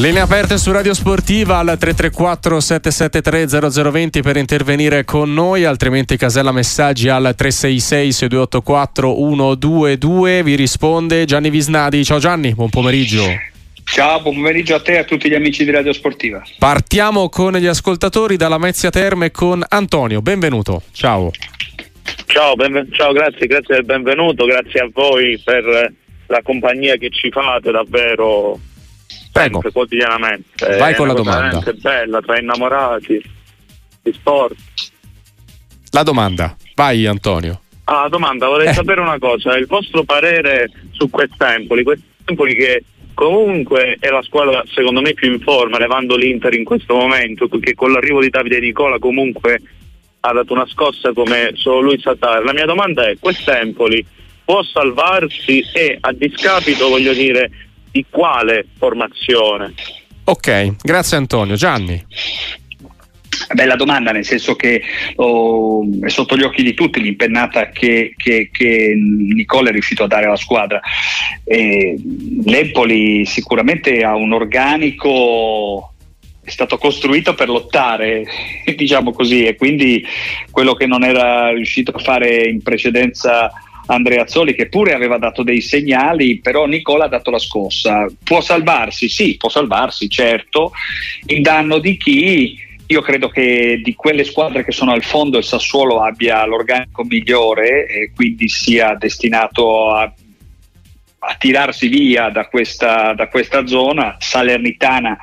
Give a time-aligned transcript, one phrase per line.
[0.00, 6.50] Linee aperte su Radio Sportiva al 334 773 0020 per intervenire con noi, altrimenti casella
[6.50, 10.42] messaggi al 366 6284 122.
[10.42, 12.04] Vi risponde Gianni Visnadi.
[12.04, 13.22] Ciao Gianni, buon pomeriggio.
[13.84, 16.42] Ciao, buon pomeriggio a te e a tutti gli amici di Radio Sportiva.
[16.58, 20.20] Partiamo con gli ascoltatori dalla Mezzia Terme con Antonio.
[20.22, 20.82] Benvenuto.
[20.90, 21.30] Ciao.
[22.26, 25.92] Ciao, benven- ciao, grazie, grazie del benvenuto, grazie a voi per
[26.26, 28.58] la compagnia che ci fate davvero
[29.34, 29.62] Prego.
[29.72, 30.76] quotidianamente.
[30.78, 31.40] Vai È con la domanda.
[31.58, 33.22] veramente bella tra innamorati
[34.02, 34.54] di sport.
[35.90, 36.56] La domanda.
[36.74, 37.60] Vai Antonio.
[37.84, 38.72] Ah, domanda, vorrei Eh.
[38.72, 45.00] sapere una cosa, il vostro parere su quest'Empoli, quest'Empoli che comunque è la squadra secondo
[45.02, 48.98] me più in forma, levando l'Inter in questo momento, che con l'arrivo di Davide Nicola
[48.98, 49.60] comunque
[50.20, 52.42] ha dato una scossa come solo lui sa dare.
[52.44, 54.04] La mia domanda è, quest'Empoli
[54.44, 57.50] può salvarsi e a discapito, voglio dire,
[57.94, 59.72] di quale formazione?
[60.24, 61.54] Ok, grazie Antonio.
[61.54, 62.04] Gianni.
[63.52, 64.82] Bella domanda, nel senso che
[65.14, 70.08] oh, è sotto gli occhi di tutti l'impennata che, che, che Nicola è riuscito a
[70.08, 70.80] dare alla squadra.
[71.44, 71.96] E
[72.44, 75.94] L'Empoli sicuramente ha un organico
[76.42, 78.24] è stato costruito per lottare,
[78.76, 80.04] diciamo così, e quindi
[80.50, 83.50] quello che non era riuscito a fare in precedenza
[83.86, 88.06] Andrea Zoli, che pure aveva dato dei segnali, però Nicola ha dato la scossa.
[88.22, 89.08] Può salvarsi?
[89.08, 90.72] Sì, può salvarsi, certo,
[91.26, 92.62] in danno di chi?
[92.86, 97.86] Io credo che di quelle squadre che sono al fondo il Sassuolo abbia l'organico migliore
[97.86, 100.02] e quindi sia destinato a,
[101.18, 104.16] a tirarsi via da questa, da questa zona.
[104.18, 105.16] Salernitana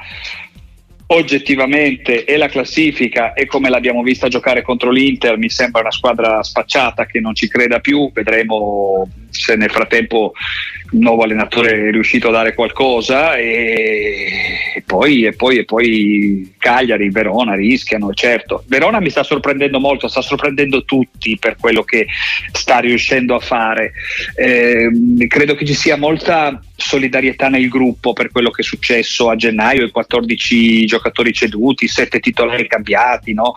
[1.13, 6.41] oggettivamente e la classifica e come l'abbiamo vista giocare contro l'Inter mi sembra una squadra
[6.41, 10.33] spacciata che non ci creda più, vedremo se nel frattempo
[10.91, 14.25] nuovo allenatore è riuscito a dare qualcosa e,
[14.75, 18.63] e poi, e poi, e poi Cagliari, Verona rischiano, certo.
[18.67, 22.07] Verona mi sta sorprendendo molto, sta sorprendendo tutti per quello che
[22.51, 23.93] sta riuscendo a fare.
[24.35, 24.89] Eh,
[25.27, 29.85] credo che ci sia molta solidarietà nel gruppo per quello che è successo a gennaio,
[29.85, 33.53] i 14 giocatori ceduti, 7 titolari cambiati, no?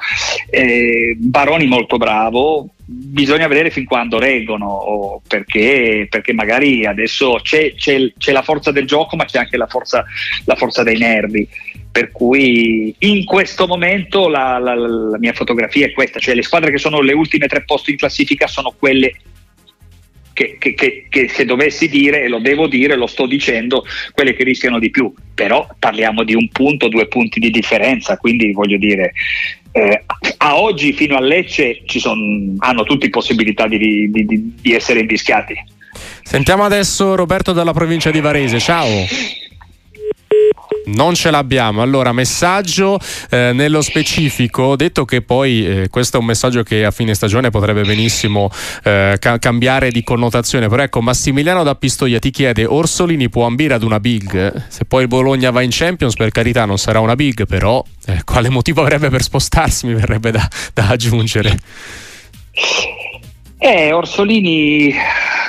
[0.50, 8.12] eh, Baroni molto bravo, bisogna vedere fin quando reggono perché, perché magari adesso c'è, c'è,
[8.18, 10.04] c'è, la forza del gioco ma c'è anche la forza,
[10.44, 11.48] la forza dei nervi.
[11.90, 16.72] Per cui in questo momento la, la, la mia fotografia è questa cioè le squadre
[16.72, 19.14] che sono le ultime tre posti in classifica sono quelle
[20.34, 24.34] che, che, che, che, se dovessi dire, e lo devo dire, lo sto dicendo, quelle
[24.34, 28.76] che rischiano di più, però parliamo di un punto, due punti di differenza, quindi voglio
[28.76, 29.12] dire,
[29.76, 30.04] eh,
[30.36, 35.54] a oggi fino a Lecce son, hanno tutti possibilità di, di, di, di essere invischiati.
[36.22, 38.86] Sentiamo adesso Roberto dalla provincia di Varese, ciao.
[40.86, 41.82] Non ce l'abbiamo.
[41.82, 42.98] Allora, messaggio
[43.30, 47.50] eh, nello specifico, detto che poi eh, questo è un messaggio che a fine stagione
[47.50, 48.50] potrebbe benissimo
[48.82, 53.74] eh, ca- cambiare di connotazione, però ecco, Massimiliano da Pistoia ti chiede, Orsolini può ambire
[53.74, 54.64] ad una big?
[54.68, 58.22] Se poi il Bologna va in Champions, per carità non sarà una big, però eh,
[58.24, 61.58] quale motivo avrebbe per spostarsi mi verrebbe da, da aggiungere.
[63.66, 64.92] Eh, Orsolini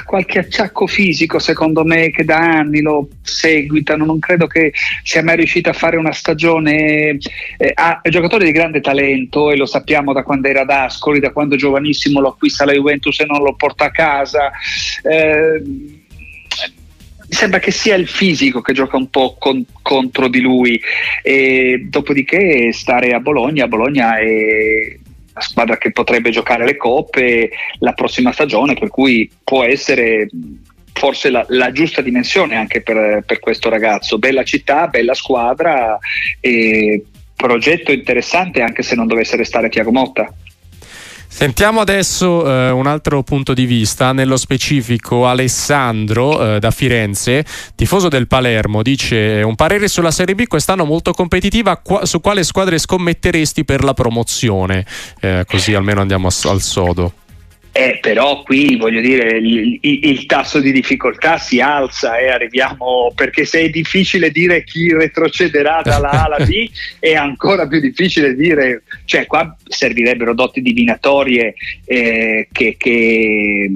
[0.05, 4.71] qualche acciacco fisico secondo me che da anni lo seguitano, non credo che
[5.03, 7.17] sia mai riuscito a fare una stagione,
[7.57, 10.69] eh, ha, è un giocatore di grande talento e lo sappiamo da quando era ad
[10.69, 14.49] Ascoli, da quando giovanissimo lo acquista la Juventus e non lo porta a casa.
[15.03, 16.03] Eh, mi
[17.27, 20.79] sembra che sia il fisico che gioca un po' con, contro di lui
[21.21, 25.03] e dopodiché stare a Bologna, Bologna è
[25.35, 30.29] la squadra che potrebbe giocare le coppe la prossima stagione, per cui può essere
[30.93, 34.17] forse la, la giusta dimensione anche per, per, questo ragazzo.
[34.17, 35.99] Bella città, bella squadra
[36.39, 37.03] e
[37.35, 40.33] progetto interessante anche se non dovesse restare Tiago Motta.
[41.37, 47.43] Sentiamo adesso eh, un altro punto di vista, nello specifico Alessandro eh, da Firenze,
[47.75, 52.41] tifoso del Palermo, dice un parere sulla Serie B quest'anno molto competitiva, qua, su quale
[52.43, 54.85] squadre scommetteresti per la promozione?
[55.19, 57.11] Eh, così almeno andiamo a, al sodo.
[57.77, 63.11] Eh, però qui voglio dire il, il, il, tasso di difficoltà si alza e arriviamo
[63.13, 66.69] perché se è difficile dire chi retrocederà dalla A alla B
[66.99, 73.71] è ancora più difficile dire cioè qua servirebbero doti divinatorie eh, che, che,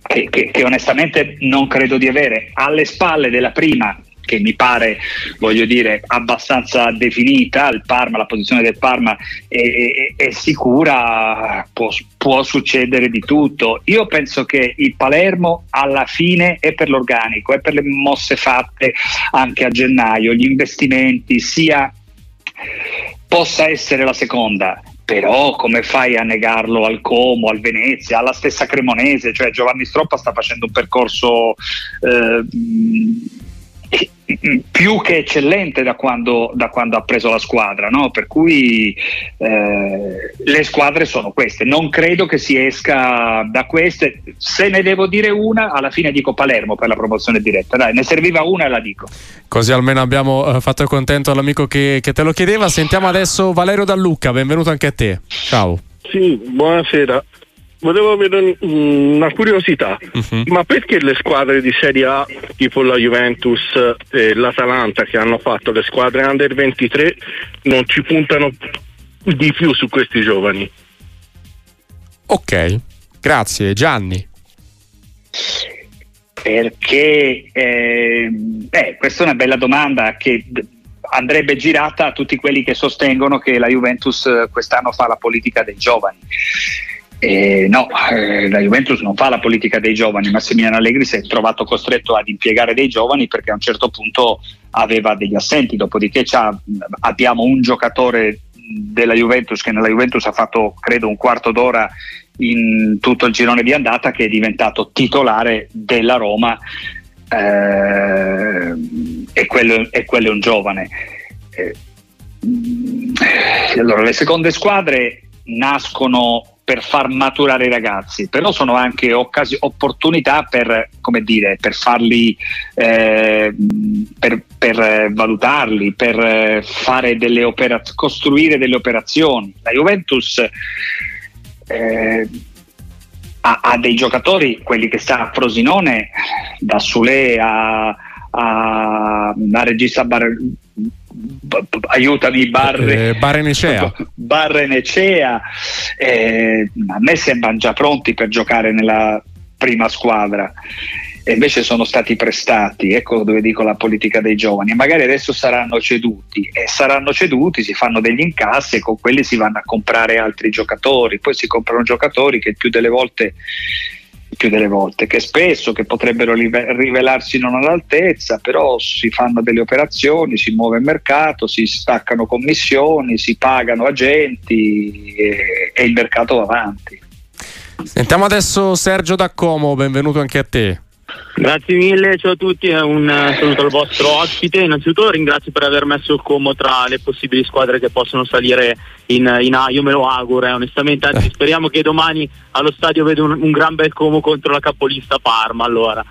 [0.00, 2.48] che, che onestamente non credo di avere.
[2.54, 3.94] Alle spalle della prima
[4.30, 4.98] che mi pare,
[5.40, 9.16] voglio dire, abbastanza definita, il Parma, la posizione del Parma
[9.48, 13.80] è, è, è sicura, può, può, succedere di tutto.
[13.86, 18.94] Io penso che il Palermo alla fine è per l'organico, è per le mosse fatte
[19.32, 21.92] anche a gennaio, gli investimenti, sia
[23.26, 28.66] possa essere la seconda, però come fai a negarlo al Como, al Venezia, alla stessa
[28.66, 29.32] Cremonese?
[29.32, 31.54] Cioè Giovanni Stroppa sta facendo un percorso
[32.00, 32.44] eh,
[34.70, 38.10] più che eccellente da quando, da quando, ha preso la squadra, no?
[38.10, 38.96] per cui
[39.36, 41.64] eh, le squadre sono queste.
[41.64, 44.22] Non credo che si esca da queste.
[44.36, 47.76] Se ne devo dire una, alla fine dico Palermo per la promozione diretta.
[47.76, 49.08] Dai, ne serviva una e la dico.
[49.48, 52.68] Così almeno abbiamo eh, fatto contento all'amico che, che te lo chiedeva.
[52.68, 55.20] Sentiamo adesso Valerio Dallucca, benvenuto anche a te.
[55.26, 55.78] Ciao.
[56.08, 57.24] Sì, buonasera
[57.80, 60.42] volevo avere una curiosità, uh-huh.
[60.46, 63.60] ma perché le squadre di Serie A, tipo la Juventus
[64.10, 67.16] e l'Atalanta, che hanno fatto le squadre under 23,
[67.62, 68.50] non ci puntano
[69.22, 70.70] di più su questi giovani?
[72.26, 72.76] Ok,
[73.20, 74.28] grazie Gianni.
[76.42, 80.44] Perché, eh, beh, questa è una bella domanda che
[81.12, 85.76] andrebbe girata a tutti quelli che sostengono che la Juventus quest'anno fa la politica dei
[85.76, 86.18] giovani.
[87.22, 91.20] Eh, no, eh, la Juventus non fa la politica dei giovani, Massimiliano Allegri si è
[91.20, 94.40] trovato costretto ad impiegare dei giovani perché a un certo punto
[94.70, 96.24] aveva degli assenti, dopodiché
[97.00, 101.86] abbiamo un giocatore della Juventus che nella Juventus ha fatto credo un quarto d'ora
[102.38, 106.58] in tutto il girone di andata che è diventato titolare della Roma
[107.28, 108.74] eh,
[109.32, 110.88] e, quello, e, quello, è un giovane.
[111.50, 111.74] Eh,
[113.78, 120.44] allora, le seconde squadre nascono per far maturare i ragazzi, però sono anche occasi- opportunità
[120.44, 120.88] per,
[121.24, 122.36] dire, per farli,
[122.74, 123.52] eh,
[124.16, 126.62] per, per, valutarli, per
[127.16, 129.52] delle operaz- costruire delle operazioni.
[129.62, 130.38] La Juventus
[131.66, 132.28] eh,
[133.40, 136.10] ha, ha, dei giocatori, quelli che sta a Frosinone,
[136.60, 137.88] da Sule a,
[138.30, 140.36] a, a Regista Bar-
[141.88, 145.40] aiutami Barre, eh, Barrenecea, Barrenecea
[145.96, 149.22] eh, a me sembrano già pronti per giocare nella
[149.56, 150.52] prima squadra.
[151.22, 154.74] E invece sono stati prestati ecco dove dico la politica dei giovani.
[154.74, 156.48] Magari adesso saranno ceduti.
[156.52, 160.48] E saranno ceduti si fanno degli incassi e con quelli si vanno a comprare altri
[160.48, 161.20] giocatori.
[161.20, 163.34] Poi si comprano giocatori che più delle volte
[164.40, 170.38] più delle volte, che spesso che potrebbero rivelarsi non all'altezza, però si fanno delle operazioni,
[170.38, 176.42] si muove il mercato, si staccano commissioni, si pagano agenti e, e il mercato va
[176.44, 176.98] avanti.
[177.84, 180.80] Sentiamo adesso Sergio D'Accomo, benvenuto anche a te.
[181.34, 184.60] Grazie mille, ciao a tutti, un eh, saluto al vostro ospite.
[184.60, 188.76] Innanzitutto ringrazio per aver messo il Como tra le possibili squadre che possono salire
[189.06, 191.30] in, in A, io me lo auguro, eh, onestamente, anzi eh.
[191.32, 195.64] speriamo che domani allo stadio vedo un, un, gran bel Como contro la capolista Parma.
[195.64, 196.04] Allora.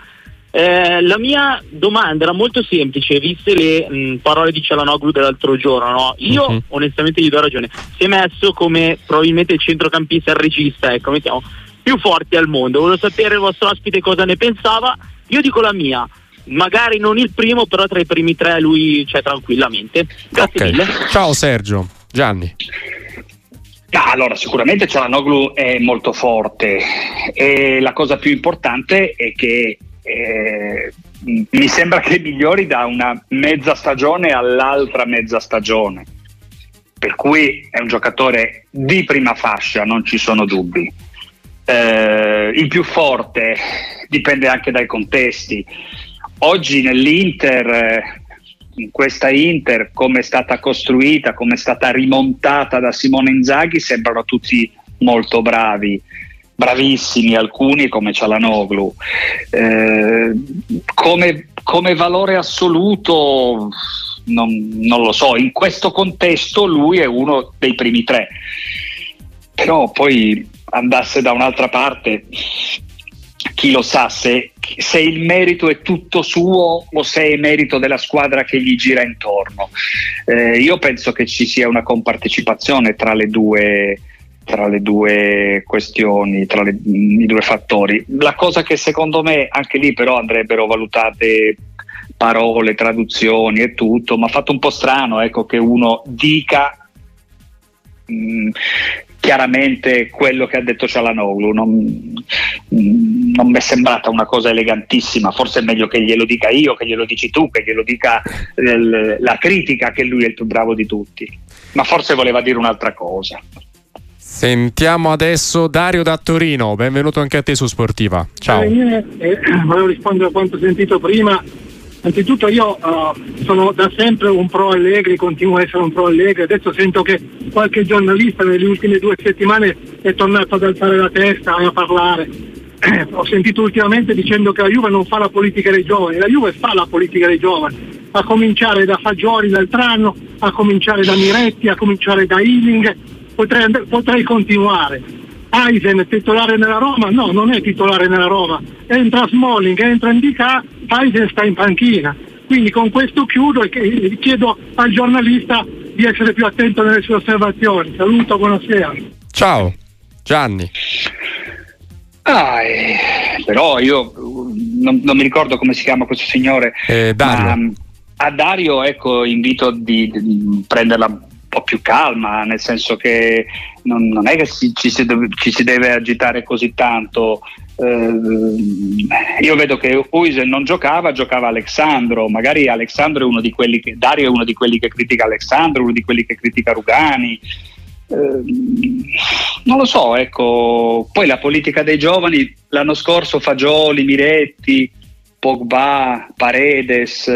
[0.51, 5.91] Eh, la mia domanda era molto semplice, viste le mh, parole di Cialanoglu dell'altro giorno.
[5.91, 6.15] No?
[6.17, 6.61] Io uh-huh.
[6.69, 7.69] onestamente gli do ragione.
[7.95, 11.43] Si è messo come probabilmente il centrocampista, il regista, ecco, mettiamo
[11.89, 12.81] più forti al mondo.
[12.81, 14.95] Volevo sapere il vostro ospite cosa ne pensava.
[15.29, 16.07] Io dico la mia.
[16.45, 20.05] Magari non il primo, però tra i primi tre lui c'è tranquillamente.
[20.29, 20.71] Grazie okay.
[20.71, 20.85] mille.
[21.09, 21.87] Ciao Sergio.
[22.11, 22.55] Gianni.
[23.91, 26.79] Ah, allora, sicuramente Cialanoglu è molto forte
[27.33, 30.93] e la cosa più importante è che eh,
[31.23, 36.05] mi sembra che migliori da una mezza stagione all'altra mezza stagione.
[36.99, 41.07] Per cui è un giocatore di prima fascia, non ci sono dubbi
[41.69, 43.55] eh, il più forte
[44.07, 45.63] dipende anche dai contesti.
[46.39, 48.03] Oggi nell'Inter, eh,
[48.75, 54.23] in questa Inter, come è stata costruita, come è stata rimontata da Simone Inzaghi, sembrano
[54.25, 56.01] tutti molto bravi,
[56.55, 58.95] bravissimi alcuni come Cialanoglu.
[59.51, 60.33] Eh,
[60.95, 63.69] come, come, valore assoluto
[64.25, 68.27] non, non lo so, in questo contesto lui è uno dei primi tre.
[69.53, 72.25] Però poi andasse da un'altra parte,
[73.53, 77.97] chi lo sa se, se, il merito è tutto suo o se è merito della
[77.97, 79.69] squadra che gli gira intorno.
[80.25, 83.99] Eh, io penso che ci sia una compartecipazione tra le due,
[84.43, 88.03] tra le due questioni, tra le, i due fattori.
[88.17, 91.55] La cosa che secondo me anche lì però andrebbero valutate
[92.15, 96.89] parole, traduzioni e tutto, ma ha fatto un po' strano ecco, che uno dica
[98.05, 98.49] mh,
[99.29, 101.51] chiaramente quello che ha detto Cialanoglu.
[101.51, 102.13] Non,
[102.69, 106.87] non mi è sembrata una cosa elegantissima, forse è meglio che glielo dica io, che
[106.87, 110.73] glielo dici tu, che glielo dica eh, la critica che lui è il più bravo
[110.73, 111.31] di tutti,
[111.73, 113.39] ma forse voleva dire un'altra cosa.
[114.17, 118.27] Sentiamo adesso Dario da Torino, benvenuto anche a te su Sportiva.
[118.33, 118.63] Ciao.
[118.63, 121.43] Eh, eh, volevo rispondere a quanto sentito prima.
[122.01, 126.43] Anzitutto io uh, sono da sempre un pro Allegri, continuo a essere un pro Allegri,
[126.43, 127.19] adesso sento che
[127.51, 132.29] qualche giornalista nelle ultime due settimane è tornato ad alzare la testa e a parlare.
[132.79, 136.27] Eh, ho sentito ultimamente dicendo che la Juve non fa la politica dei giovani, la
[136.27, 137.75] Juve fa la politica dei giovani,
[138.11, 142.95] a cominciare da Fagioli l'altro anno, a cominciare da Miretti, a cominciare da Ealing,
[143.35, 145.18] potrei, potrei continuare.
[145.49, 147.09] Eisen è titolare nella Roma?
[147.09, 148.61] No, non è titolare nella Roma.
[148.87, 152.15] Entra Smalling, entra Indica, Eisen sta in panchina.
[152.45, 157.93] Quindi con questo chiudo e chiedo al giornalista di essere più attento nelle sue osservazioni.
[157.95, 158.93] Saluto, buonasera.
[159.31, 159.73] Ciao,
[160.23, 160.69] Gianni.
[162.23, 162.97] Ah, eh,
[163.45, 164.13] però io
[164.79, 166.73] non, non, mi ricordo come si chiama questo signore.
[166.87, 167.55] Eh, Dario.
[167.55, 167.71] Ma,
[168.17, 173.45] a Dario ecco, invito di, di prenderla po' più calma, nel senso che
[173.83, 177.41] non, non è che si, ci, si deve, ci, si deve, agitare così tanto.
[177.75, 183.79] Eh, io vedo che Uisen non giocava, giocava Alessandro, magari Alessandro è uno di quelli
[183.79, 187.39] che, Dario è uno di quelli che critica Alessandro, uno di quelli che critica Rugani.
[188.07, 188.41] Eh,
[189.63, 194.91] non lo so, ecco, poi la politica dei giovani, l'anno scorso Fagioli, Miretti,
[195.39, 197.31] Pogba, Paredes,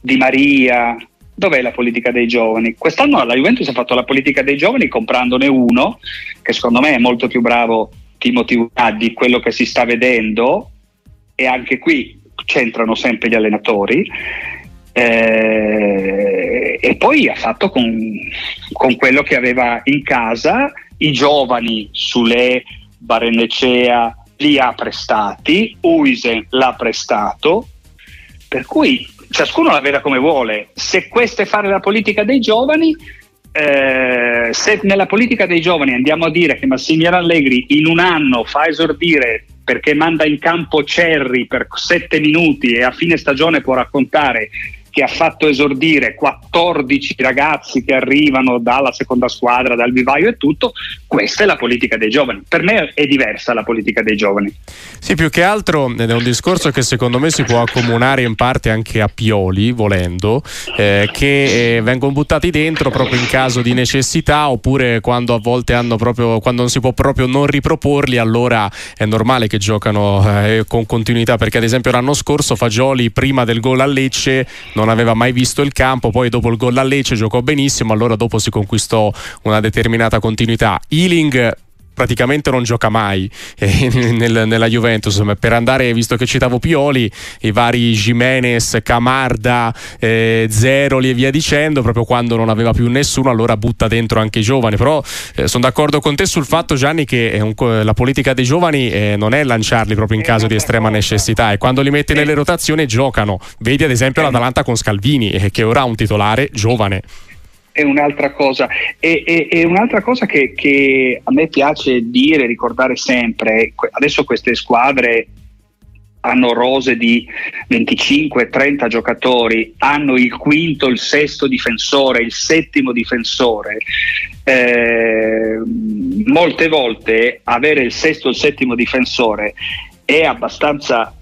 [0.00, 0.96] Di Maria,
[1.34, 2.74] dov'è la politica dei giovani?
[2.74, 5.98] Quest'anno la Juventus ha fatto la politica dei giovani comprandone uno,
[6.42, 10.70] che secondo me è molto più bravo Timothy di quello che si sta vedendo,
[11.34, 14.08] e anche qui c'entrano sempre gli allenatori.
[14.96, 18.16] Eh, e poi ha fatto con,
[18.72, 22.62] con, quello che aveva in casa i giovani Sule,
[22.98, 27.68] Barenecea li ha prestati, Uisen l'ha prestato,
[28.48, 30.68] per cui ciascuno la veda come vuole.
[30.74, 32.94] Se questo è fare la politica dei giovani,
[33.50, 38.44] eh, se nella politica dei giovani andiamo a dire che Massimiliano Allegri in un anno
[38.44, 43.74] fa esordire perché manda in campo Cerri per sette minuti e a fine stagione può
[43.74, 44.50] raccontare
[44.94, 50.72] che ha fatto esordire 14 ragazzi che arrivano dalla seconda squadra, dal vivaio e tutto,
[51.08, 52.42] questa è la politica dei giovani.
[52.46, 54.54] Per me è diversa la politica dei giovani.
[55.00, 58.70] Sì, più che altro è un discorso che secondo me si può accomunare in parte
[58.70, 60.42] anche a Pioli, volendo,
[60.76, 65.74] eh, che eh, vengono buttati dentro proprio in caso di necessità oppure quando a volte
[65.74, 70.64] hanno proprio, quando non si può proprio non riproporli, allora è normale che giocano eh,
[70.68, 74.92] con continuità, perché ad esempio l'anno scorso Fagioli prima del gol a Lecce non non
[74.92, 78.38] aveva mai visto il campo, poi dopo il gol a Lecce giocò benissimo, allora dopo
[78.38, 79.10] si conquistò
[79.42, 80.78] una determinata continuità.
[80.88, 81.56] Ealing
[81.94, 87.10] praticamente non gioca mai eh, nel, nella Juventus per andare visto che citavo Pioli
[87.40, 93.30] i vari Jimenez, Camarda eh, Zeroli e via dicendo proprio quando non aveva più nessuno
[93.30, 94.76] allora butta dentro anche i giovani.
[94.76, 95.02] Però
[95.36, 99.14] eh, sono d'accordo con te sul fatto Gianni che un, la politica dei giovani eh,
[99.16, 101.52] non è lanciarli proprio in caso di estrema necessità.
[101.52, 103.38] E quando li metti nelle rotazioni giocano.
[103.58, 107.02] Vedi ad esempio l'Atalanta con Scalvini eh, che ora ha un titolare giovane
[107.74, 108.68] è un'altra cosa.
[109.00, 114.54] E, e, e un'altra cosa che, che, a me piace dire, ricordare sempre, adesso queste
[114.54, 115.26] squadre
[116.20, 117.26] hanno rose di
[117.68, 123.78] 25-30 giocatori, hanno il quinto, il sesto difensore, il settimo difensore.
[124.44, 125.60] Eh,
[126.26, 129.54] molte volte avere il sesto il settimo difensore
[130.04, 131.14] è abbastanza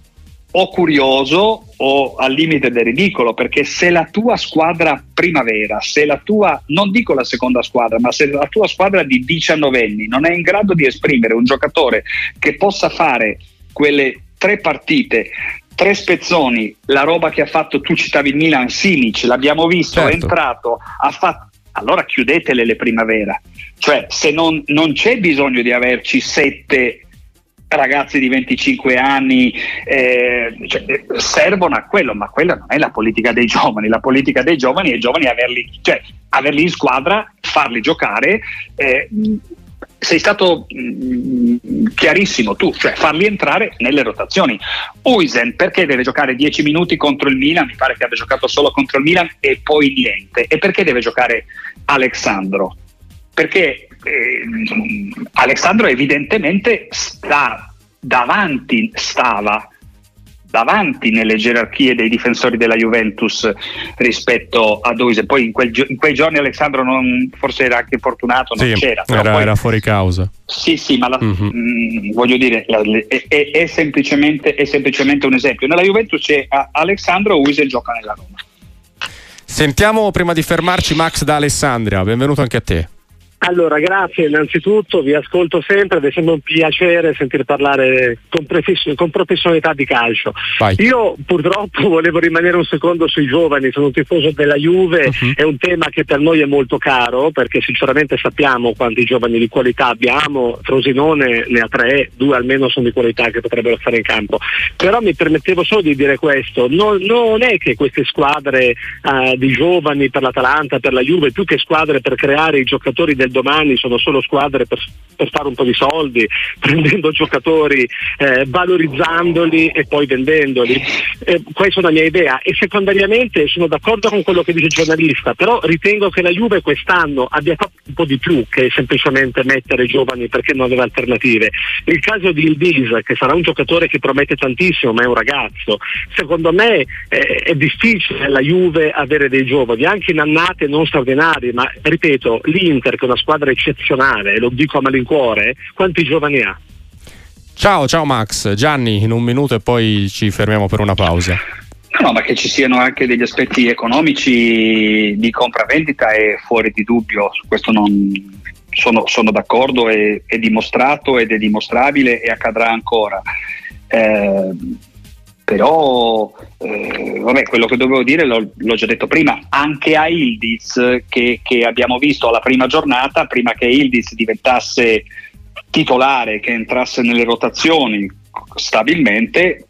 [0.54, 6.21] o curioso o al limite del ridicolo, perché se la tua squadra primavera, se la
[6.23, 10.26] tua, non dico la seconda squadra, ma se la tua squadra di 19 anni non
[10.26, 12.04] è in grado di esprimere un giocatore
[12.38, 13.38] che possa fare
[13.73, 15.30] quelle tre partite
[15.75, 20.11] tre spezzoni, la roba che ha fatto, tu citavi il Milan, Simic, l'abbiamo visto, certo.
[20.11, 23.40] è entrato, ha fatto, allora chiudetele le primavera.
[23.78, 27.01] Cioè, se non, non c'è bisogno di averci sette
[27.76, 29.52] ragazzi di 25 anni
[29.85, 30.85] eh, cioè,
[31.17, 34.91] servono a quello, ma quella non è la politica dei giovani, la politica dei giovani
[34.91, 36.00] è i giovani averli, cioè,
[36.31, 38.41] averli in squadra, farli giocare.
[38.75, 39.09] Eh,
[40.02, 44.59] sei stato mh, mm, chiarissimo tu, cioè farli entrare nelle rotazioni.
[45.02, 47.67] Uisen perché deve giocare 10 minuti contro il Milan?
[47.67, 50.47] Mi pare che abbia giocato solo contro il Milan e poi niente.
[50.47, 51.45] E perché deve giocare
[51.85, 52.76] Alexandro?
[53.33, 54.44] Perché eh,
[55.32, 59.68] Alessandro evidentemente sta davanti, stava
[60.52, 63.50] davanti nelle gerarchie dei difensori della Juventus
[63.97, 65.25] rispetto a Duise.
[65.25, 69.02] Poi in, quel, in, quei giorni Alessandro non, forse era anche fortunato, non sì, c'era.
[69.06, 70.30] Era, poi, era, fuori causa.
[70.44, 72.09] Sì, sì, ma la, mm-hmm.
[72.09, 75.66] mh, voglio dire, è, è, è, semplicemente, è, semplicemente, un esempio.
[75.66, 78.37] Nella Juventus c'è Alessandro Uise gioca nella Roma.
[79.44, 82.88] Sentiamo prima di fermarci Max da Alessandria, benvenuto anche a te.
[83.44, 88.94] Allora, grazie innanzitutto, vi ascolto sempre ed è sempre un piacere sentire parlare con, profes-
[88.94, 90.32] con professionalità di calcio.
[90.58, 90.76] Vai.
[90.78, 95.32] Io purtroppo volevo rimanere un secondo sui giovani, sono un tifoso della Juve, uh-huh.
[95.34, 99.49] è un tema che per noi è molto caro perché sinceramente sappiamo quanti giovani di
[99.49, 104.02] qualità abbiamo, Frosinone ne ha tre, due almeno sono di qualità che potrebbero stare in
[104.02, 104.38] campo.
[104.76, 109.50] Però mi permettevo solo di dire questo, non, non è che queste squadre uh, di
[109.50, 113.76] giovani per l'Atalanta, per la Juve, più che squadre per creare i giocatori del domani
[113.76, 114.78] sono solo squadre per,
[115.16, 116.24] per fare un po' di soldi,
[116.60, 120.80] prendendo giocatori, eh, valorizzandoli e poi vendendoli.
[121.24, 124.72] Eh, questa è la mia idea e secondariamente sono d'accordo con quello che dice il
[124.72, 129.42] giornalista, però ritengo che la Juve quest'anno abbia fatto un po' di più che semplicemente
[129.44, 131.50] mettere giovani perché non aveva alternative.
[131.86, 135.78] Il caso di Ildiz, che sarà un giocatore che promette tantissimo, ma è un ragazzo,
[136.14, 141.52] secondo me eh, è difficile la Juve avere dei giovani, anche in annate non straordinarie,
[141.52, 146.59] ma ripeto, l'Inter che è una squadra eccezionale, lo dico a malincuore, quanti giovani ha?
[147.55, 151.38] Ciao, ciao Max, Gianni in un minuto e poi ci fermiamo per una pausa.
[152.00, 157.31] No, ma che ci siano anche degli aspetti economici di compravendita è fuori di dubbio,
[157.33, 158.11] su questo non,
[158.71, 163.23] sono, sono, d'accordo, è, è, dimostrato ed è dimostrabile e accadrà ancora.
[163.87, 164.50] Eh,
[165.52, 171.02] però eh, vabbè, quello che dovevo dire l'ho, l'ho, già detto prima, anche a Ildiz
[171.09, 175.04] che, che, abbiamo visto alla prima giornata, prima che Ildiz diventasse
[175.68, 178.11] titolare, che entrasse nelle rotazioni
[178.54, 179.66] stabilmente,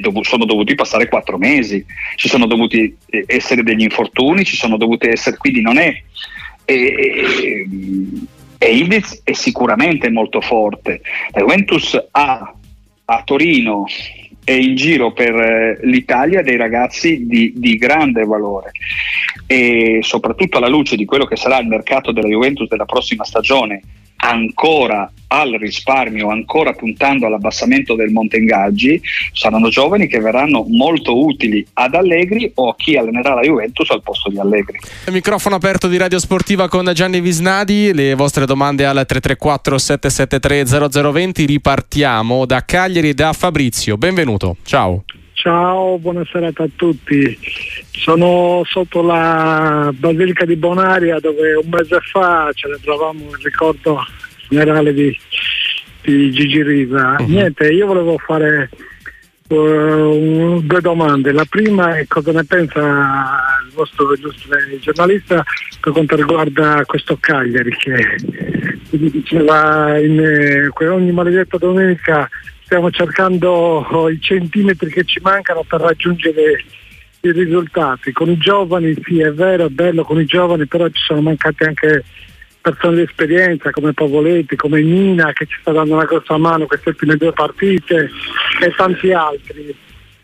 [0.00, 4.78] dov- sono dovuti passare quattro mesi, ci sono dovuti eh, essere degli infortuni, ci sono
[4.78, 6.02] dovuti essere, quindi non è...
[6.64, 7.66] E,
[8.58, 11.02] e Ildiz è sicuramente molto forte.
[11.32, 12.54] La Juventus ha
[13.08, 13.84] a Torino
[14.48, 18.70] e in giro per eh, l'Italia dei ragazzi di, di, grande valore.
[19.44, 23.82] E soprattutto alla luce di quello che sarà il mercato della Juventus della prossima stagione
[24.26, 29.00] ancora al risparmio, ancora puntando all'abbassamento del monte ingaggi,
[29.32, 34.02] saranno giovani che verranno molto utili ad Allegri o a chi allenerà la Juventus al
[34.02, 34.78] posto di Allegri.
[35.06, 41.10] Il microfono aperto di Radio Sportiva con Gianni Visnadi, le vostre domande al 334 773
[41.12, 45.04] 0020, ripartiamo da Cagliari e da Fabrizio, benvenuto, ciao.
[45.46, 47.38] Ciao, buona serata a tutti.
[47.92, 54.04] Sono sotto la Basilica di Bonaria dove un mese fa celebravamo il ricordo
[54.48, 55.16] generale di,
[56.02, 57.14] di Gigi Riva.
[57.20, 57.28] Uh-huh.
[57.28, 58.70] Niente, io volevo fare
[59.46, 61.30] uh, due domande.
[61.30, 62.80] La prima è cosa ne pensa
[63.68, 65.44] il vostro illustre giornalista
[65.80, 68.16] per quanto riguarda questo Cagliari che
[68.90, 72.28] diceva in, eh, ogni maledetta domenica
[72.66, 76.64] stiamo cercando i centimetri che ci mancano per raggiungere
[77.20, 78.10] i risultati.
[78.12, 81.64] Con i giovani sì è vero, è bello con i giovani, però ci sono mancate
[81.64, 82.04] anche
[82.60, 86.88] persone di esperienza come Pavoletti, come Nina che ci sta dando una grossa mano queste
[86.88, 88.10] ultime due partite
[88.60, 89.74] e tanti altri.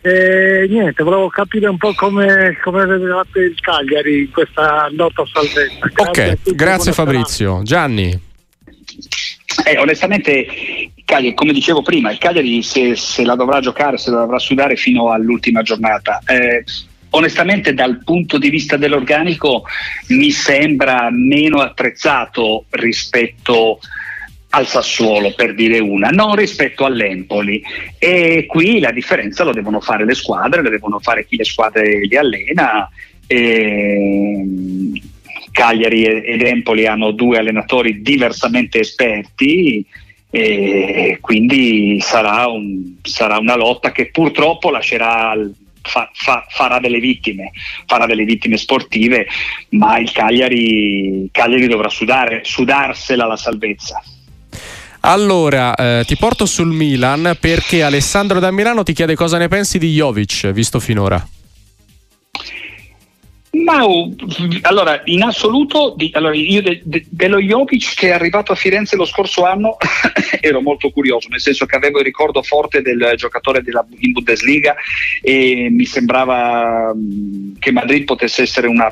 [0.00, 5.86] E niente, volevo capire un po' come, come vedevate il Cagliari in questa lotta salvezza.
[5.92, 7.62] Grazie ok, grazie Fabrizio.
[7.62, 8.30] Gianni.
[9.64, 10.46] Eh, onestamente
[11.04, 14.76] Cagliari, come dicevo prima, il Cagliari se, se, la dovrà giocare, se la dovrà sudare
[14.76, 16.20] fino all'ultima giornata.
[16.26, 16.64] Eh,
[17.10, 19.64] onestamente dal punto di vista dell'organico
[20.08, 23.78] mi sembra meno attrezzato rispetto
[24.54, 27.62] al Sassuolo per dire una, non rispetto all'Empoli
[27.98, 32.00] e qui la differenza lo devono fare le squadre, lo devono fare chi le squadre
[32.00, 32.88] li allena.
[33.26, 34.44] E
[35.52, 39.86] Cagliari ed Empoli hanno due allenatori diversamente esperti
[40.30, 45.34] e quindi sarà, un, sarà una lotta che purtroppo lascerà
[45.84, 47.50] Fa, fa, farà delle vittime,
[47.86, 49.26] farà delle vittime sportive,
[49.70, 54.00] ma il Cagliari, Cagliari dovrà sudare, sudarsela la salvezza.
[55.00, 59.80] Allora, eh, ti porto sul Milan perché Alessandro da Milano ti chiede cosa ne pensi
[59.80, 61.20] di Jovic, visto finora.
[63.62, 63.84] Ma
[64.62, 68.96] allora, in assoluto, di, allora, io de, de, dello Jokic che è arrivato a Firenze
[68.96, 69.76] lo scorso anno
[70.40, 74.74] ero molto curioso, nel senso che avevo il ricordo forte del giocatore della, in Bundesliga
[75.20, 76.92] e mi sembrava
[77.58, 78.88] che Madrid potesse essere una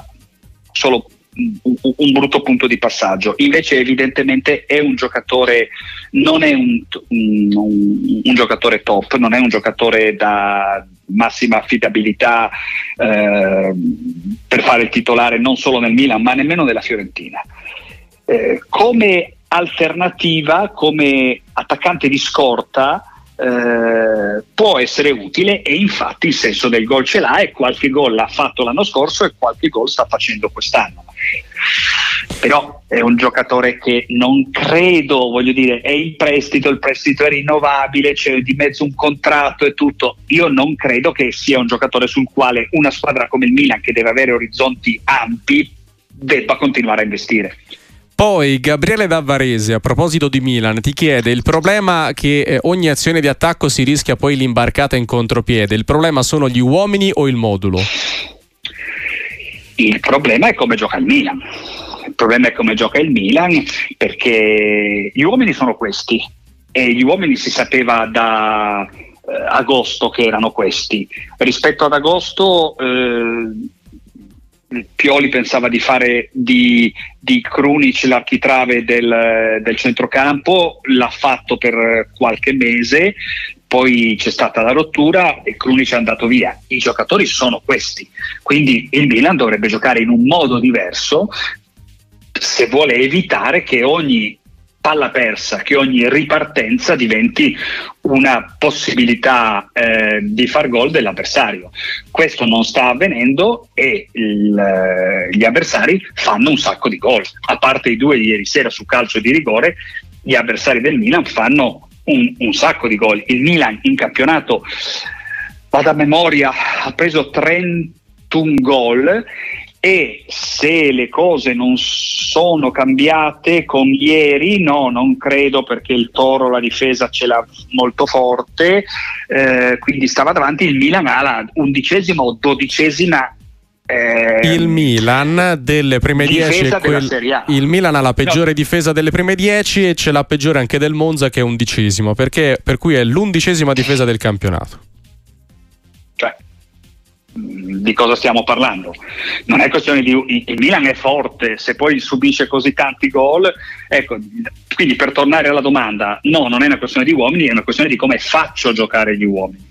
[0.72, 3.34] solo un, un, brutto punto di passaggio.
[3.38, 5.68] Invece evidentemente è un giocatore,
[6.12, 12.50] non è un, un, un giocatore top, non è un giocatore da massima affidabilità
[12.96, 13.72] eh,
[14.46, 17.42] per fare il titolare non solo nel Milan ma nemmeno nella Fiorentina.
[18.24, 23.04] Eh, come alternativa, come attaccante di scorta,
[23.36, 28.14] eh, può essere utile e infatti il senso del gol ce l'ha e qualche gol
[28.14, 31.04] l'ha fatto l'anno scorso e qualche gol sta facendo quest'anno.
[32.40, 37.28] Però è un giocatore che non credo, voglio dire, è in prestito, il prestito è
[37.28, 40.16] rinnovabile, c'è di mezzo un contratto e tutto.
[40.28, 43.92] Io non credo che sia un giocatore sul quale una squadra come il Milan, che
[43.92, 45.70] deve avere orizzonti ampi,
[46.06, 47.56] debba continuare a investire.
[48.14, 53.20] Poi Gabriele Davarese, a proposito di Milan, ti chiede il problema che eh, ogni azione
[53.20, 55.74] di attacco si rischia poi l'imbarcata in contropiede.
[55.74, 57.80] Il problema sono gli uomini o il modulo?
[59.88, 61.40] Il problema è come gioca il Milan.
[62.06, 63.62] Il problema è come gioca il Milan
[63.96, 66.22] perché gli uomini sono questi
[66.72, 68.98] e gli uomini si sapeva da eh,
[69.48, 71.06] agosto che erano questi.
[71.36, 73.68] Rispetto ad agosto eh,
[74.94, 82.52] Pioli pensava di fare di, di Krunic l'architrave del, del centrocampo, l'ha fatto per qualche
[82.52, 83.14] mese,
[83.70, 86.59] poi c'è stata la rottura e Krunic è andato via.
[86.66, 88.11] I giocatori sono questi,
[88.42, 91.28] quindi il Milan dovrebbe giocare in un modo diverso
[92.33, 94.37] se vuole evitare che ogni
[94.80, 97.56] palla persa, che ogni ripartenza diventi
[98.00, 101.70] una possibilità eh, di far gol dell'avversario.
[102.11, 107.22] Questo non sta avvenendo e il, eh, gli avversari fanno un sacco di gol.
[107.46, 109.76] A parte i due di ieri sera su calcio di rigore,
[110.22, 113.23] gli avversari del Milan fanno un, un sacco di gol.
[113.27, 114.64] Il Milan in campionato,
[115.70, 116.53] vado a memoria,
[116.85, 119.25] ha preso 31 gol
[119.83, 126.51] e se le cose non sono cambiate con ieri, no, non credo perché il Toro
[126.51, 128.85] la difesa ce l'ha molto forte,
[129.27, 133.35] eh, quindi stava davanti il Milan alla undicesima o dodicesima
[133.90, 137.44] eh, il Milan delle prime 10 quel...
[137.48, 138.53] il Milan ha la peggiore no.
[138.53, 142.59] difesa delle prime 10 e c'è la peggiore anche del Monza che è undicesimo perché,
[142.62, 144.79] per cui è l'undicesima difesa del campionato
[146.16, 146.35] cioè
[147.33, 148.92] di cosa stiamo parlando.
[149.46, 153.53] Non è questione di il Milan è forte, se poi subisce così tanti gol,
[153.88, 154.18] ecco,
[154.74, 157.88] quindi per tornare alla domanda, no, non è una questione di uomini, è una questione
[157.88, 159.69] di come faccio giocare gli uomini.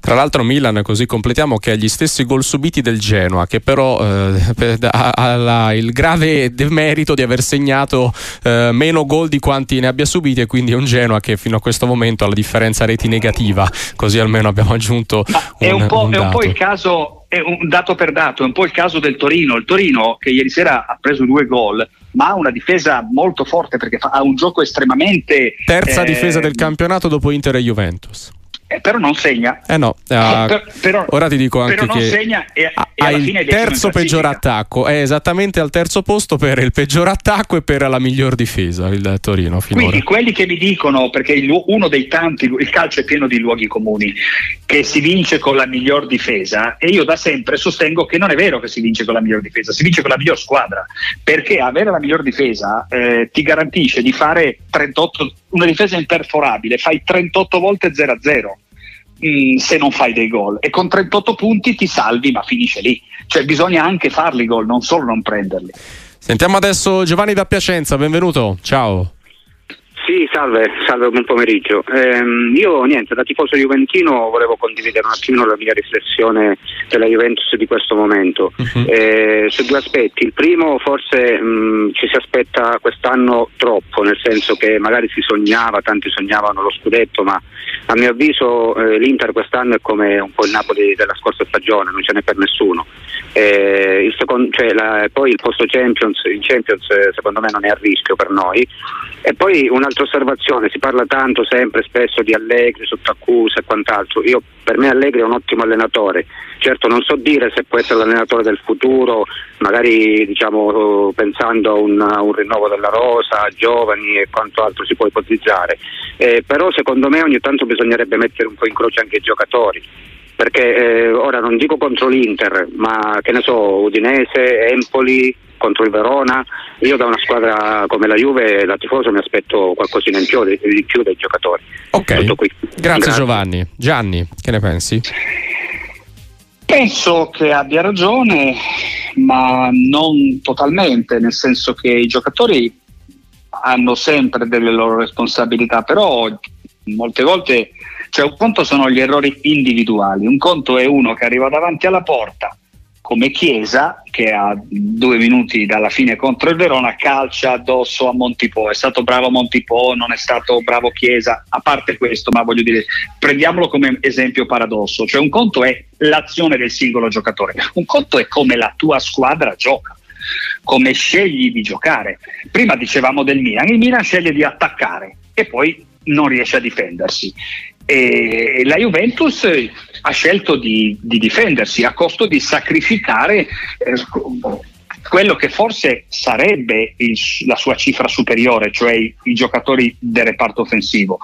[0.00, 3.98] Tra l'altro Milan, così completiamo, che ha gli stessi gol subiti del Genoa, che però
[4.00, 9.86] eh, ha, la, il grave demerito di aver segnato eh, meno gol di quanti ne
[9.86, 12.84] abbia subiti e quindi è un Genoa che fino a questo momento ha la differenza
[12.84, 16.54] reti negativa, così almeno abbiamo aggiunto un, è un, po', un è un po' il
[16.54, 19.56] caso è un dato per dato, è un po' il caso del Torino.
[19.56, 23.76] Il Torino che ieri sera ha preso due gol, ma ha una difesa molto forte
[23.76, 25.54] perché fa, ha un gioco estremamente...
[25.64, 28.30] Terza eh, difesa del campionato dopo Inter e Juventus.
[28.70, 29.62] Eh, però non segna.
[29.66, 33.46] Eh no, uh, per, però, ora ti dico anche però che segna e, ha il
[33.48, 37.98] terzo peggior attacco, è esattamente al terzo posto per il peggior attacco e per la
[37.98, 39.86] miglior difesa il Torino finora.
[39.86, 43.38] Quindi quelli che mi dicono, perché il, uno dei tanti, il calcio è pieno di
[43.38, 44.12] luoghi comuni,
[44.66, 48.34] che si vince con la miglior difesa e io da sempre sostengo che non è
[48.34, 50.84] vero che si vince con la miglior difesa, si vince con la miglior squadra,
[51.24, 57.02] perché avere la miglior difesa eh, ti garantisce di fare 38 una difesa imperforabile, fai
[57.04, 58.16] 38 volte 0-0
[59.18, 62.80] mh, mm, se non fai dei gol e con 38 punti ti salvi ma finisce
[62.80, 65.70] lì, cioè bisogna anche farli gol, non solo non prenderli.
[66.18, 69.12] Sentiamo adesso Giovanni da Piacenza, benvenuto, ciao.
[70.08, 71.84] Sì, salve, salve, buon pomeriggio.
[71.92, 76.56] Eh, io niente, da tifoso juventino volevo condividere un attimino la mia riflessione
[76.88, 78.86] della Juventus di questo momento uh-huh.
[78.88, 80.24] eh, su due aspetti.
[80.24, 85.82] Il primo forse mh, ci si aspetta quest'anno troppo, nel senso che magari si sognava,
[85.82, 87.38] tanti sognavano lo scudetto, ma
[87.84, 91.90] a mio avviso eh, l'Inter quest'anno è come un po' il Napoli della scorsa stagione,
[91.90, 92.86] non ce n'è per nessuno.
[93.34, 97.66] Eh, il secondo, cioè la, poi il posto Champions, in Champions eh, secondo me non
[97.66, 98.66] è a rischio per noi.
[99.20, 99.68] E poi
[99.98, 104.22] un'altra osservazione, si parla tanto sempre, spesso di Allegri sotto accusa e quant'altro.
[104.22, 106.26] Io, per me Allegri è un ottimo allenatore.
[106.58, 109.24] Certo non so dire se può essere l'allenatore del futuro,
[109.58, 114.94] magari diciamo, pensando a un, a un rinnovo della rosa, giovani e quanto altro si
[114.94, 115.78] può ipotizzare.
[116.16, 119.82] Eh, però secondo me ogni tanto bisognerebbe mettere un po' in croce anche i giocatori
[120.34, 125.90] perché eh, ora non dico contro l'Inter, ma che ne so, Udinese, Empoli, contro il
[125.90, 126.44] Verona,
[126.80, 130.58] io da una squadra come la Juve, da tifoso, mi aspetto qualcosina in più, di,
[130.62, 131.62] di più dai giocatori.
[131.90, 133.66] Ok, grazie, grazie, Giovanni.
[133.76, 135.00] Gianni, che ne pensi?
[136.64, 138.54] Penso che abbia ragione,
[139.16, 142.74] ma non totalmente, nel senso che i giocatori
[143.62, 146.28] hanno sempre delle loro responsabilità, però
[146.84, 147.70] molte volte,
[148.10, 152.02] cioè un conto sono gli errori individuali, un conto è uno che arriva davanti alla
[152.02, 152.56] porta
[153.08, 158.68] come Chiesa che a due minuti dalla fine contro il Verona calcia addosso a Montipò
[158.68, 161.42] è stato bravo Montipò non è stato bravo Chiesa.
[161.48, 162.84] A parte questo ma voglio dire
[163.18, 165.06] prendiamolo come esempio paradosso.
[165.06, 169.54] Cioè un conto è l'azione del singolo giocatore un conto è come la tua squadra
[169.54, 169.96] gioca
[170.62, 172.18] come scegli di giocare.
[172.50, 177.32] Prima dicevamo del Milan il Milan sceglie di attaccare e poi non riesce a difendersi
[177.90, 179.48] e la Juventus
[180.02, 183.46] ha scelto di, di difendersi a costo di sacrificare
[183.78, 183.94] eh,
[185.08, 190.60] quello che forse sarebbe il, la sua cifra superiore, cioè i, i giocatori del reparto
[190.60, 191.18] offensivo.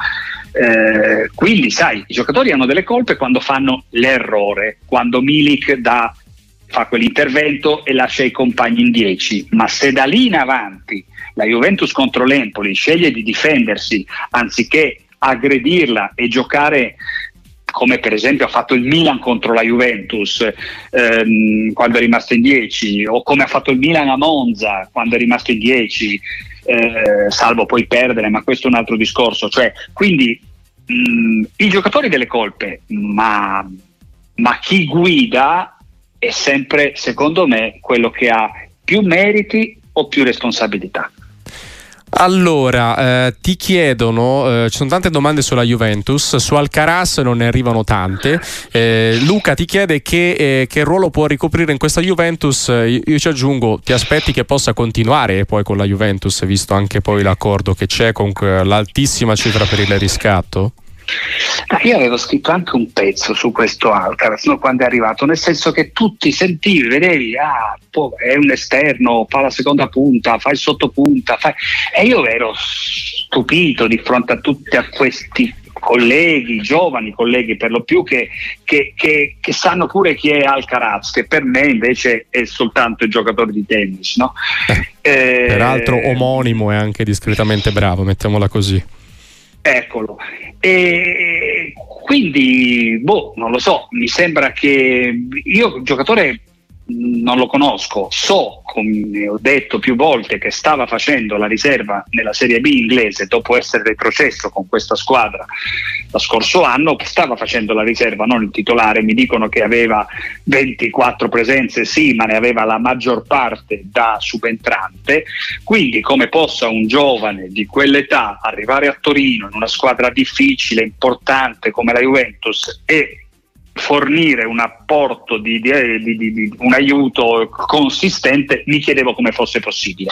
[0.52, 6.16] Eh, quindi, sai, i giocatori hanno delle colpe quando fanno l'errore, quando Milik dà,
[6.64, 11.44] fa quell'intervento e lascia i compagni in 10, ma se da lì in avanti la
[11.44, 16.96] Juventus contro l'Empoli sceglie di difendersi anziché aggredirla e giocare
[17.70, 20.46] come per esempio ha fatto il Milan contro la Juventus
[20.90, 25.16] ehm, quando è rimasto in 10 o come ha fatto il Milan a Monza quando
[25.16, 26.20] è rimasto in 10
[26.64, 29.48] eh, salvo poi perdere ma questo è un altro discorso.
[29.48, 30.40] Cioè, quindi
[30.86, 33.68] mh, i giocatori delle colpe ma,
[34.36, 35.76] ma chi guida
[36.18, 38.50] è sempre secondo me quello che ha
[38.82, 41.10] più meriti o più responsabilità
[42.16, 47.46] allora, eh, ti chiedono, eh, ci sono tante domande sulla Juventus, su Alcaraz non ne
[47.46, 48.40] arrivano tante.
[48.70, 52.68] Eh, Luca ti chiede che, eh, che, ruolo può ricoprire in questa Juventus.
[52.68, 57.00] Io, io, ci aggiungo, ti aspetti che possa continuare poi con la Juventus, visto anche
[57.00, 60.72] poi l'accordo che c'è con l'altissima cifra per il riscatto?
[61.68, 65.38] Ah, io avevo scritto anche un pezzo su questo Alcaraz no, quando è arrivato, nel
[65.38, 67.76] senso che tutti sentivi, vedevi, ah,
[68.16, 71.54] è un esterno, fa la seconda punta, fa il sottopunta, fa...
[71.94, 77.82] e io ero stupito di fronte a tutti a questi colleghi, giovani colleghi per lo
[77.82, 78.30] più, che,
[78.64, 83.10] che, che, che, sanno pure chi è Alcaraz, che per me invece è soltanto il
[83.10, 84.16] giocatore di tennis.
[84.16, 84.32] No?
[84.66, 88.82] Eh, eh, peraltro omonimo e anche discretamente bravo, mettiamola così.
[89.66, 90.18] Eccolo.
[90.60, 91.72] E
[92.04, 96.38] quindi, boh, non lo so, mi sembra che io giocatore
[96.86, 102.32] non lo conosco, so, come ho detto più volte, che stava facendo la riserva nella
[102.32, 105.46] Serie B inglese dopo essere retrocesso con questa squadra
[106.14, 110.06] lo scorso anno, stava facendo la riserva, non il titolare, mi dicono che aveva
[110.44, 115.24] 24 presenze, sì, ma ne aveva la maggior parte da subentrante,
[115.64, 121.72] quindi come possa un giovane di quell'età arrivare a Torino in una squadra difficile, importante
[121.72, 123.23] come la Juventus e
[123.74, 130.10] fornire un apporto di, di, di, un aiuto consistente mi chiedevo come fosse possibile.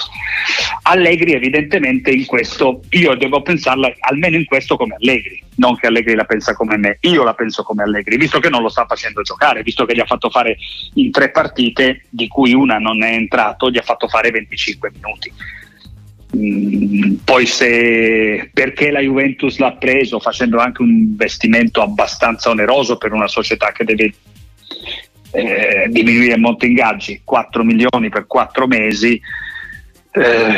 [0.83, 6.15] Allegri evidentemente in questo io devo pensarla almeno in questo come Allegri non che Allegri
[6.15, 9.23] la pensa come me io la penso come Allegri visto che non lo sta facendo
[9.23, 10.57] giocare visto che gli ha fatto fare
[10.95, 15.33] in tre partite di cui una non è entrato gli ha fatto fare 25 minuti
[16.35, 23.13] Mm, poi se perché la Juventus l'ha preso facendo anche un investimento abbastanza oneroso per
[23.13, 24.15] una società che deve
[25.33, 29.21] eh, diminuire molto ingaggi 4 milioni per 4 mesi
[30.15, 30.55] eh,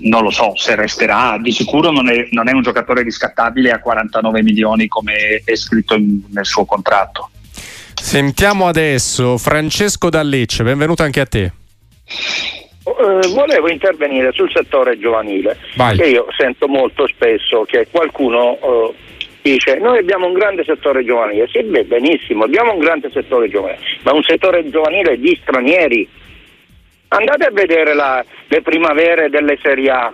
[0.00, 1.38] non lo so se resterà.
[1.40, 5.94] Di sicuro non è, non è, un giocatore riscattabile a 49 milioni come è scritto
[5.94, 7.30] in, nel suo contratto.
[7.94, 11.52] Sentiamo adesso Francesco Dallecce benvenuto anche a te
[12.96, 15.96] eh, volevo intervenire sul settore giovanile, Vai.
[15.96, 18.94] che io sento molto spesso che qualcuno eh,
[19.42, 23.80] dice noi abbiamo un grande settore giovanile, sì beh, benissimo, abbiamo un grande settore giovanile,
[24.02, 26.08] ma un settore giovanile di stranieri.
[27.10, 30.12] Andate a vedere la, le primavere delle Serie A,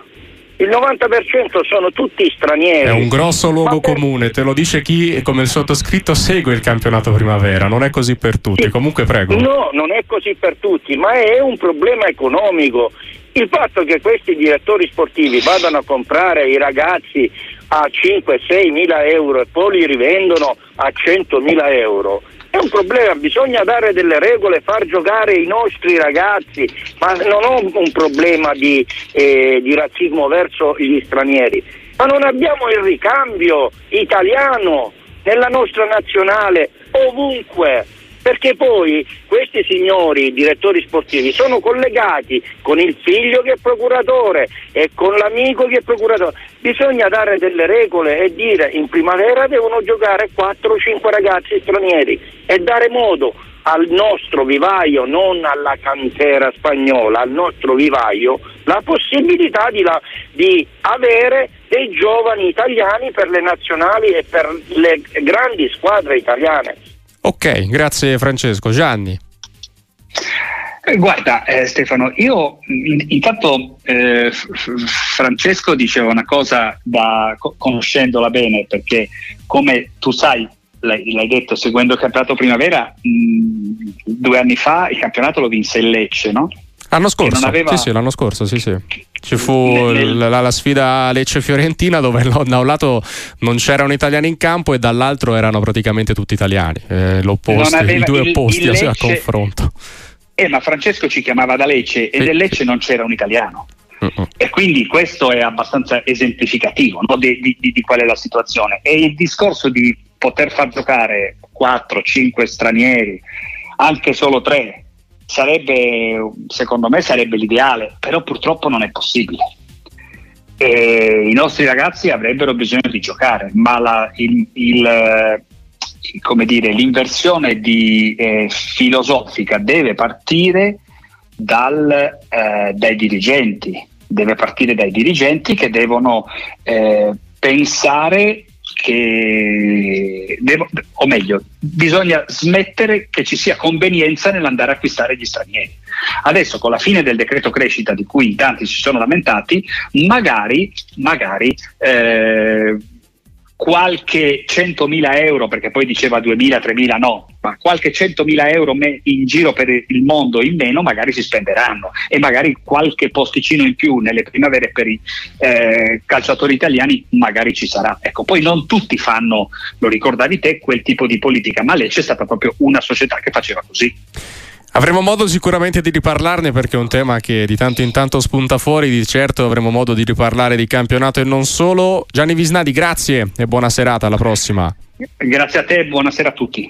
[0.57, 2.87] il 90% sono tutti stranieri.
[2.87, 3.93] È un grosso luogo per...
[3.93, 8.15] comune, te lo dice chi come il sottoscritto segue il campionato primavera, non è così
[8.15, 8.63] per tutti.
[8.63, 8.69] Sì.
[8.69, 9.35] Comunque prego.
[9.35, 12.91] No, non è così per tutti, ma è un problema economico.
[13.33, 17.29] Il fatto che questi direttori sportivi vadano a comprare i ragazzi
[17.67, 22.21] a 5-6 mila euro e poi li rivendono a 100 mila euro
[22.55, 26.65] è un problema, bisogna dare delle regole, far giocare i nostri ragazzi,
[26.99, 31.61] ma non ho un problema di, eh, di razzismo verso gli stranieri,
[31.97, 37.85] ma non abbiamo il ricambio italiano nella nostra nazionale ovunque.
[38.25, 44.89] Perché poi questi signori direttori sportivi sono collegati con il figlio che è procuratore e
[44.95, 46.33] con l'amico che è procuratore.
[46.57, 52.19] Bisogna dare delle regole e dire in primavera devono giocare 4 o 5 ragazzi stranieri
[52.47, 59.69] e dare modo al nostro vivaio, non alla cantera spagnola, al nostro vivaio, la possibilità
[59.69, 66.17] di, la, di, avere dei giovani italiani per le nazionali e per le grandi squadre
[66.17, 66.84] italiane.
[67.25, 68.69] Ok, grazie Francesco.
[68.69, 69.17] Gianni.
[70.83, 78.67] Eh, guarda eh, Stefano, io in, intanto eh, Francesco diceva una cosa da, conoscendola bene
[78.69, 79.09] perché
[79.47, 80.47] come tu sai
[80.81, 85.79] l'hai, l'hai detto seguendo il campionato primavera, mh, due anni fa il campionato lo vinse
[85.79, 86.47] il Lecce, no?
[86.89, 87.75] L'anno scorso, aveva...
[87.75, 88.75] sì, sì, l'anno scorso, sì, sì.
[89.25, 90.17] Ci fu nel...
[90.17, 93.01] la, la, sfida Lecce-Fiorentina dove da un lato
[93.39, 98.61] non c'erano italiani in campo e dall'altro erano praticamente tutti italiani, eh, i due opposti
[98.61, 98.85] il Lecce...
[98.85, 99.71] a confronto.
[100.35, 102.25] Eh, ma Francesco ci chiamava da Lecce e sì.
[102.25, 103.65] del Lecce non c'era un italiano.
[103.97, 104.27] Uh-uh.
[104.37, 107.15] E quindi questo è abbastanza esemplificativo no?
[107.15, 108.79] di, di, di, qual è la situazione.
[108.83, 113.19] E il discorso di poter far giocare 4-5 stranieri,
[113.77, 114.84] anche solo 3,
[115.25, 119.43] sarebbe, secondo me sarebbe l'ideale, però purtroppo non è possibile.
[120.57, 125.43] E I nostri ragazzi avrebbero bisogno di giocare, ma la, il, il,
[126.21, 130.79] come dire, l'inversione di, eh, filosofica deve partire
[131.35, 131.91] dal,
[132.29, 136.25] eh, dai dirigenti, deve partire dai dirigenti che devono
[136.63, 145.15] eh, pensare che devo, o meglio, bisogna smettere che ci sia convenienza nell'andare a acquistare
[145.15, 145.73] gli stranieri.
[146.23, 149.63] Adesso con la fine del decreto crescita di cui tanti si sono lamentati,
[150.05, 152.77] magari, magari eh,
[153.55, 159.53] qualche 100.000 euro, perché poi diceva 2.000, 3.000 no, ma qualche 100.000 euro in giro
[159.53, 164.23] per il mondo in meno magari si spenderanno e magari qualche posticino in più nelle
[164.23, 164.99] primavere per i
[165.39, 167.97] eh, calciatori italiani magari ci sarà.
[168.01, 172.01] Ecco, poi non tutti fanno, lo ricordavi te, quel tipo di politica, ma lei c'è
[172.01, 173.93] stata proprio una società che faceva così.
[174.75, 178.57] Avremo modo sicuramente di riparlarne perché è un tema che di tanto in tanto spunta
[178.57, 182.05] fuori, di certo avremo modo di riparlare di campionato e non solo.
[182.11, 184.75] Gianni Visnadi, grazie e buona serata, alla prossima.
[185.15, 186.69] Grazie a te e buonasera a tutti.